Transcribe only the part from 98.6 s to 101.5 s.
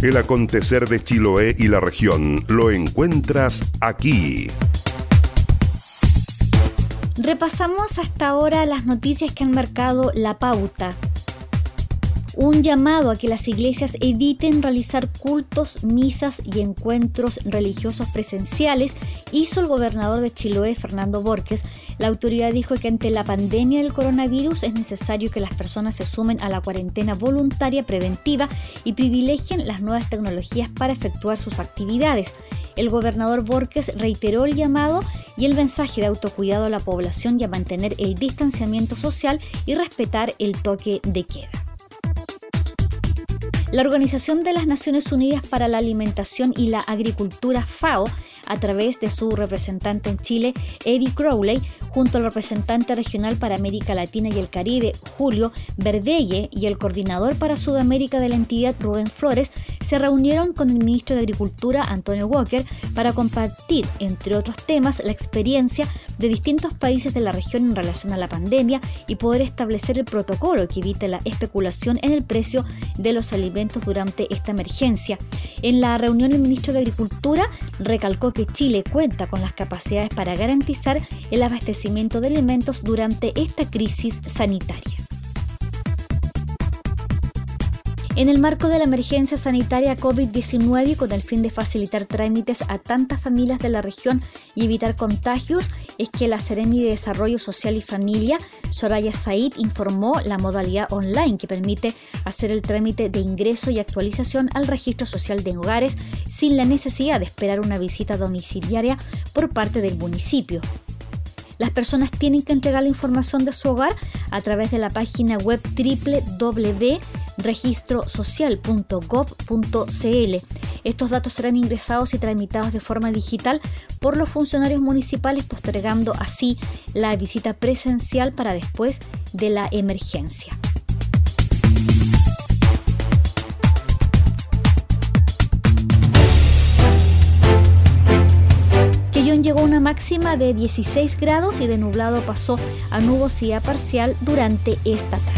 Soraya Said, informó la modalidad online que